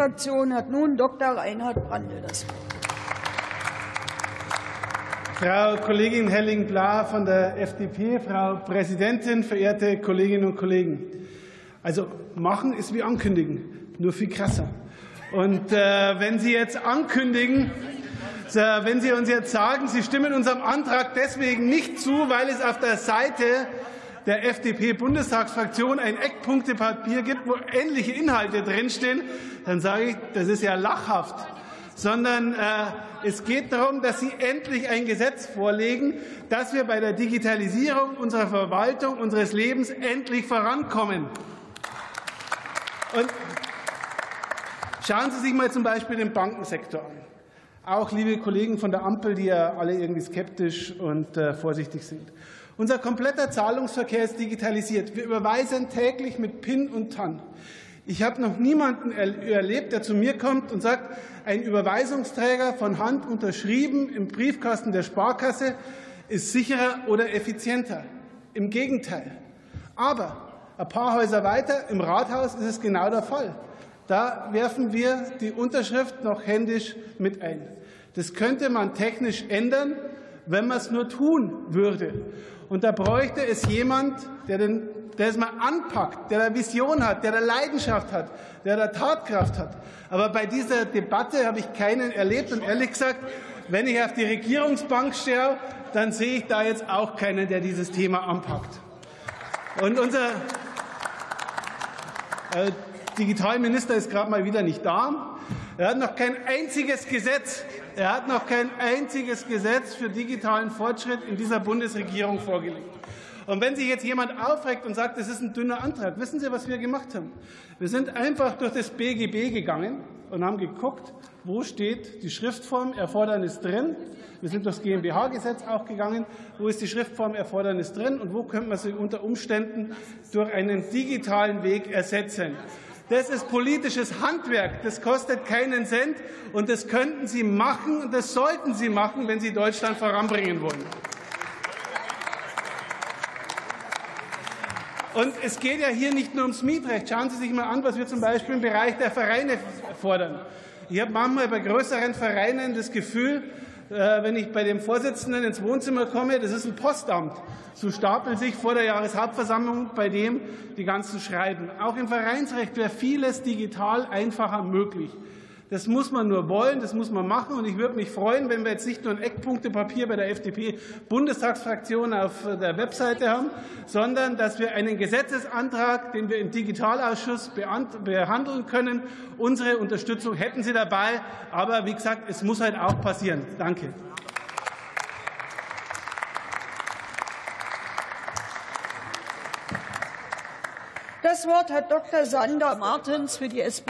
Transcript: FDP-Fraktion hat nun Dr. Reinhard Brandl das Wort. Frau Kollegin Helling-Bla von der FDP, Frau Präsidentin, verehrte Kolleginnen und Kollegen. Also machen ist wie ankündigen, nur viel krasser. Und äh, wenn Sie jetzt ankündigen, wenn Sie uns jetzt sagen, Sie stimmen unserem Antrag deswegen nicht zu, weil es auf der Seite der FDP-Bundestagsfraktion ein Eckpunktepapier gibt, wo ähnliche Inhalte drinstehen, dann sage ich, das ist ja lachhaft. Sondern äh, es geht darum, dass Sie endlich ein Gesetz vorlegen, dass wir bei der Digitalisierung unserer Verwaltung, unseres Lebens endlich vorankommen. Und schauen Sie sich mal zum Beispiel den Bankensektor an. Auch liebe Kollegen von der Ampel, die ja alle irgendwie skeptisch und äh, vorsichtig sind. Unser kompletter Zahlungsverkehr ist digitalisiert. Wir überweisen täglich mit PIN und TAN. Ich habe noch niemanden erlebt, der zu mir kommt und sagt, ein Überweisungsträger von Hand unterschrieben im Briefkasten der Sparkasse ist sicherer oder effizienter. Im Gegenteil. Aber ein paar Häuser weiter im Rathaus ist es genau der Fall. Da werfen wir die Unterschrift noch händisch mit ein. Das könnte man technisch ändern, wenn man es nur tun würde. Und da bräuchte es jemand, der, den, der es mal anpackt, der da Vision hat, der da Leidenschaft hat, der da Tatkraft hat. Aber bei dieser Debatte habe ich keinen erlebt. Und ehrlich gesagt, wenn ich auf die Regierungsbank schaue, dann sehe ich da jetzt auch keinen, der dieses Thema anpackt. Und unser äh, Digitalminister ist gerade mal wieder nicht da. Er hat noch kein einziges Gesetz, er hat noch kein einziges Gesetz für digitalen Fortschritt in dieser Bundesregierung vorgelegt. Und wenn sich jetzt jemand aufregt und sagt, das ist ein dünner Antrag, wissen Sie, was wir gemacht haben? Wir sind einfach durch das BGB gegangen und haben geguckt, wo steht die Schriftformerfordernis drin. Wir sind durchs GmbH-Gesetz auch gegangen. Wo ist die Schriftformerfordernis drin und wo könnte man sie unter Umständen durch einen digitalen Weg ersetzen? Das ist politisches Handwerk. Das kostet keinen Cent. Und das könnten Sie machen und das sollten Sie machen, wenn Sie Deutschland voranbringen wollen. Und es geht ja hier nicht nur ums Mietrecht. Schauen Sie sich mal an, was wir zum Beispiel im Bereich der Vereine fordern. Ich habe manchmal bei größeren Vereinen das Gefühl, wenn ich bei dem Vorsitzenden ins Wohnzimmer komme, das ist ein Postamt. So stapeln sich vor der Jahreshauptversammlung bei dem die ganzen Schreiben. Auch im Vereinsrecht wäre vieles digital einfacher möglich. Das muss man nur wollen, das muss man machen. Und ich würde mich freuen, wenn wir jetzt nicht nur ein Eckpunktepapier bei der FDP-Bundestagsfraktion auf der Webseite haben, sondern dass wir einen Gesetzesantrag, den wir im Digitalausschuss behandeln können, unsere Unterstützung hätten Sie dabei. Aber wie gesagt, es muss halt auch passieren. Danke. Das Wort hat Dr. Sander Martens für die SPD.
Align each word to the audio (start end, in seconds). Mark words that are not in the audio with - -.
FDP-Fraktion 0.00 0.54
hat 0.54 0.70
nun 0.70 0.96
Dr. 0.96 1.28
Reinhard 1.28 1.86
Brandl 1.86 2.22
das 2.26 2.46
Wort. 2.48 2.56
Frau 5.34 5.76
Kollegin 5.76 6.28
Helling-Bla 6.28 7.04
von 7.04 7.26
der 7.26 7.60
FDP, 7.60 8.18
Frau 8.18 8.56
Präsidentin, 8.56 9.44
verehrte 9.44 9.98
Kolleginnen 9.98 10.44
und 10.44 10.56
Kollegen. 10.56 11.00
Also 11.82 12.06
machen 12.34 12.72
ist 12.72 12.94
wie 12.94 13.02
ankündigen, 13.02 13.94
nur 13.98 14.14
viel 14.14 14.30
krasser. 14.30 14.68
Und 15.32 15.70
äh, 15.70 16.18
wenn 16.18 16.38
Sie 16.38 16.52
jetzt 16.52 16.82
ankündigen, 16.82 17.70
wenn 18.52 19.00
Sie 19.00 19.12
uns 19.12 19.28
jetzt 19.28 19.52
sagen, 19.52 19.86
Sie 19.86 20.02
stimmen 20.02 20.32
unserem 20.32 20.62
Antrag 20.62 21.14
deswegen 21.14 21.68
nicht 21.68 22.00
zu, 22.00 22.28
weil 22.28 22.48
es 22.48 22.62
auf 22.62 22.80
der 22.80 22.96
Seite 22.96 23.44
der 24.26 24.44
FDP-Bundestagsfraktion 24.48 25.98
ein 25.98 26.18
Eckpunktepapier 26.18 27.22
gibt, 27.22 27.46
wo 27.46 27.56
ähnliche 27.72 28.12
Inhalte 28.12 28.62
drinstehen, 28.62 29.22
dann 29.64 29.80
sage 29.80 30.04
ich, 30.04 30.16
das 30.34 30.48
ist 30.48 30.62
ja 30.62 30.74
lachhaft. 30.74 31.46
Sondern 31.94 32.54
äh, 32.54 32.56
es 33.24 33.44
geht 33.44 33.72
darum, 33.72 34.00
dass 34.00 34.20
Sie 34.20 34.32
endlich 34.38 34.88
ein 34.88 35.04
Gesetz 35.04 35.46
vorlegen, 35.46 36.14
dass 36.48 36.72
wir 36.72 36.84
bei 36.84 37.00
der 37.00 37.12
Digitalisierung 37.12 38.16
unserer 38.16 38.46
Verwaltung, 38.46 39.18
unseres 39.18 39.52
Lebens 39.52 39.90
endlich 39.90 40.46
vorankommen. 40.46 41.26
Und 43.12 43.26
schauen 45.06 45.30
Sie 45.30 45.40
sich 45.40 45.52
mal 45.52 45.70
zum 45.70 45.82
Beispiel 45.82 46.16
den 46.16 46.32
Bankensektor 46.32 47.00
an. 47.00 47.20
Auch 47.84 48.12
liebe 48.12 48.38
Kollegen 48.38 48.78
von 48.78 48.90
der 48.90 49.02
Ampel, 49.02 49.34
die 49.34 49.46
ja 49.46 49.74
alle 49.76 49.94
irgendwie 49.94 50.20
skeptisch 50.20 50.92
und 50.92 51.36
äh, 51.36 51.54
vorsichtig 51.54 52.04
sind. 52.04 52.30
Unser 52.80 52.96
kompletter 52.96 53.50
Zahlungsverkehr 53.50 54.24
ist 54.24 54.40
digitalisiert. 54.40 55.14
Wir 55.14 55.24
überweisen 55.24 55.90
täglich 55.90 56.38
mit 56.38 56.62
PIN 56.62 56.88
und 56.88 57.12
TAN. 57.12 57.42
Ich 58.06 58.22
habe 58.22 58.40
noch 58.40 58.56
niemanden 58.56 59.12
erlebt, 59.12 59.92
der 59.92 60.00
zu 60.00 60.14
mir 60.14 60.38
kommt 60.38 60.72
und 60.72 60.80
sagt, 60.80 61.14
ein 61.44 61.62
Überweisungsträger 61.62 62.72
von 62.72 62.98
Hand 62.98 63.26
unterschrieben 63.26 64.08
im 64.08 64.28
Briefkasten 64.28 64.92
der 64.92 65.02
Sparkasse 65.02 65.74
ist 66.30 66.52
sicherer 66.52 67.00
oder 67.06 67.34
effizienter. 67.34 68.02
Im 68.54 68.70
Gegenteil. 68.70 69.30
Aber 69.94 70.38
ein 70.78 70.88
paar 70.88 71.18
Häuser 71.18 71.44
weiter 71.44 71.90
im 71.90 72.00
Rathaus 72.00 72.54
ist 72.54 72.64
es 72.64 72.80
genau 72.80 73.10
der 73.10 73.22
Fall. 73.22 73.54
Da 74.06 74.48
werfen 74.52 74.94
wir 74.94 75.26
die 75.38 75.52
Unterschrift 75.52 76.24
noch 76.24 76.46
händisch 76.46 76.96
mit 77.18 77.42
ein. 77.42 77.60
Das 78.14 78.32
könnte 78.32 78.70
man 78.70 78.94
technisch 78.94 79.44
ändern, 79.50 79.96
wenn 80.46 80.66
man 80.66 80.78
es 80.78 80.90
nur 80.90 81.10
tun 81.10 81.66
würde. 81.68 82.14
Und 82.70 82.84
da 82.84 82.92
bräuchte 82.92 83.44
es 83.44 83.66
jemand, 83.66 84.14
der, 84.46 84.56
den, 84.58 84.88
der 85.18 85.28
es 85.28 85.36
mal 85.36 85.50
anpackt, 85.58 86.30
der 86.30 86.38
da 86.38 86.54
Vision 86.54 87.04
hat, 87.04 87.24
der 87.24 87.32
da 87.32 87.40
Leidenschaft 87.40 88.12
hat, 88.12 88.30
der 88.64 88.76
da 88.76 88.86
Tatkraft 88.86 89.58
hat. 89.58 89.76
Aber 90.08 90.28
bei 90.28 90.46
dieser 90.46 90.84
Debatte 90.84 91.46
habe 91.46 91.58
ich 91.58 91.72
keinen 91.72 92.12
erlebt. 92.12 92.52
Und 92.52 92.62
ehrlich 92.62 92.90
gesagt, 92.90 93.16
wenn 93.66 93.88
ich 93.88 94.00
auf 94.00 94.14
die 94.14 94.22
Regierungsbank 94.22 95.16
schaue, 95.16 95.56
dann 95.94 96.12
sehe 96.12 96.38
ich 96.38 96.46
da 96.46 96.62
jetzt 96.62 96.88
auch 96.88 97.16
keinen, 97.16 97.48
der 97.48 97.58
dieses 97.58 97.90
Thema 97.90 98.20
anpackt. 98.28 98.78
Und 99.82 99.98
unser 99.98 100.28
äh, 102.54 102.70
Digitalminister 103.18 103.96
ist 103.96 104.10
gerade 104.10 104.30
mal 104.30 104.44
wieder 104.44 104.62
nicht 104.62 104.86
da. 104.86 105.36
Er 105.80 105.88
hat 105.88 105.98
noch 105.98 106.14
kein 106.14 106.36
einziges 106.44 107.08
Gesetz, 107.08 107.64
er 107.96 108.16
hat 108.16 108.28
noch 108.28 108.44
kein 108.44 108.68
einziges 108.78 109.48
Gesetz 109.48 109.94
für 109.94 110.10
digitalen 110.10 110.70
Fortschritt 110.70 111.20
in 111.26 111.38
dieser 111.38 111.58
Bundesregierung 111.58 112.38
vorgelegt. 112.38 112.84
Und 113.46 113.62
wenn 113.62 113.74
sich 113.76 113.88
jetzt 113.88 114.04
jemand 114.04 114.38
aufregt 114.38 114.84
und 114.84 114.94
sagt, 114.94 115.16
das 115.16 115.28
ist 115.28 115.40
ein 115.40 115.54
dünner 115.54 115.82
Antrag, 115.82 116.20
wissen 116.20 116.38
Sie, 116.38 116.52
was 116.52 116.68
wir 116.68 116.76
gemacht 116.76 117.14
haben? 117.14 117.32
Wir 117.78 117.88
sind 117.88 118.14
einfach 118.14 118.58
durch 118.58 118.72
das 118.72 118.90
BGB 118.90 119.54
gegangen 119.54 120.04
und 120.30 120.44
haben 120.44 120.58
geguckt, 120.58 121.14
wo 121.44 121.62
steht 121.62 122.22
die 122.22 122.28
Schriftformerfordernis 122.28 123.60
drin. 123.60 123.96
Wir 124.42 124.50
sind 124.50 124.66
durchs 124.66 124.82
GmbH-Gesetz 124.82 125.62
auch 125.66 125.86
gegangen. 125.86 126.26
Wo 126.58 126.68
ist 126.68 126.82
die 126.82 126.88
Schriftformerfordernis 126.88 127.94
drin 127.94 128.20
und 128.20 128.34
wo 128.34 128.42
könnte 128.42 128.68
man 128.68 128.76
sie 128.76 128.92
unter 128.92 129.24
Umständen 129.24 129.96
durch 130.30 130.52
einen 130.52 130.90
digitalen 130.90 131.62
Weg 131.62 131.90
ersetzen? 131.90 132.54
Das 133.10 133.28
ist 133.28 133.48
politisches 133.48 134.20
Handwerk. 134.20 134.84
Das 134.84 135.02
kostet 135.02 135.44
keinen 135.44 135.84
Cent. 135.84 136.16
Und 136.52 136.68
das 136.68 136.86
könnten 136.86 137.26
Sie 137.26 137.42
machen 137.42 138.02
und 138.02 138.14
das 138.14 138.32
sollten 138.32 138.72
Sie 138.72 138.88
machen, 138.88 139.26
wenn 139.28 139.40
Sie 139.40 139.52
Deutschland 139.52 139.98
voranbringen 139.98 140.62
wollen. 140.62 140.84
Und 145.14 145.34
es 145.42 145.58
geht 145.58 145.80
ja 145.80 145.88
hier 145.88 146.14
nicht 146.14 146.36
nur 146.36 146.44
ums 146.44 146.62
Mietrecht. 146.62 147.08
Schauen 147.08 147.30
Sie 147.30 147.36
sich 147.36 147.52
mal 147.52 147.64
an, 147.64 147.82
was 147.82 147.98
wir 147.98 148.06
zum 148.06 148.20
Beispiel 148.20 148.54
im 148.54 148.60
Bereich 148.60 148.96
der 148.96 149.10
Vereine 149.10 149.58
fordern. 150.00 150.40
Ich 150.88 151.00
habe 151.00 151.10
manchmal 151.10 151.48
bei 151.48 151.58
größeren 151.58 152.14
Vereinen 152.14 152.76
das 152.76 152.92
Gefühl, 152.92 153.42
wenn 153.90 154.36
ich 154.36 154.52
bei 154.52 154.62
dem 154.62 154.78
Vorsitzenden 154.78 155.42
ins 155.42 155.62
Wohnzimmer 155.62 156.06
komme, 156.06 156.38
das 156.38 156.52
ist 156.52 156.64
ein 156.64 156.76
Postamt. 156.76 157.36
So 157.74 157.90
stapeln 157.90 158.36
sich 158.36 158.54
vor 158.54 158.74
der 158.74 158.84
Jahreshauptversammlung 158.84 159.90
bei 159.96 160.08
dem 160.08 160.40
die 160.76 160.84
ganzen 160.84 161.18
Schreiben. 161.18 161.70
Auch 161.80 161.96
im 161.96 162.06
Vereinsrecht 162.06 162.76
wäre 162.76 162.88
vieles 162.88 163.42
digital 163.42 164.06
einfacher 164.08 164.62
möglich. 164.62 165.10
Das 165.70 165.86
muss 165.86 166.10
man 166.10 166.26
nur 166.26 166.48
wollen, 166.48 166.80
das 166.80 166.94
muss 166.94 167.12
man 167.12 167.28
machen. 167.28 167.56
Und 167.56 167.64
ich 167.64 167.78
würde 167.78 167.94
mich 167.94 168.10
freuen, 168.10 168.48
wenn 168.48 168.64
wir 168.64 168.72
jetzt 168.72 168.88
nicht 168.88 169.04
nur 169.04 169.14
ein 169.14 169.22
Eckpunktepapier 169.22 170.08
bei 170.08 170.16
der 170.16 170.28
FDP-Bundestagsfraktion 170.30 172.12
auf 172.12 172.32
der 172.60 172.76
Webseite 172.76 173.30
haben, 173.30 173.50
sondern 173.86 174.36
dass 174.36 174.58
wir 174.58 174.72
einen 174.72 174.98
Gesetzesantrag, 174.98 176.12
den 176.12 176.28
wir 176.28 176.38
im 176.38 176.50
Digitalausschuss 176.50 177.50
behandeln 177.50 178.66
können, 178.66 179.02
unsere 179.38 179.78
Unterstützung 179.78 180.34
hätten 180.34 180.64
Sie 180.64 180.72
dabei. 180.72 181.20
Aber 181.52 181.86
wie 181.86 181.94
gesagt, 181.94 182.28
es 182.28 182.42
muss 182.42 182.60
halt 182.60 182.76
auch 182.76 183.00
passieren. 183.00 183.46
Danke. 183.56 183.94
Das 191.22 191.46
Wort 191.46 191.70
hat 191.70 191.92
Dr. 191.92 192.26
Sander 192.26 192.74
Martens 192.74 193.36
für 193.36 193.48
die 193.48 193.60
SPD. 193.60 193.78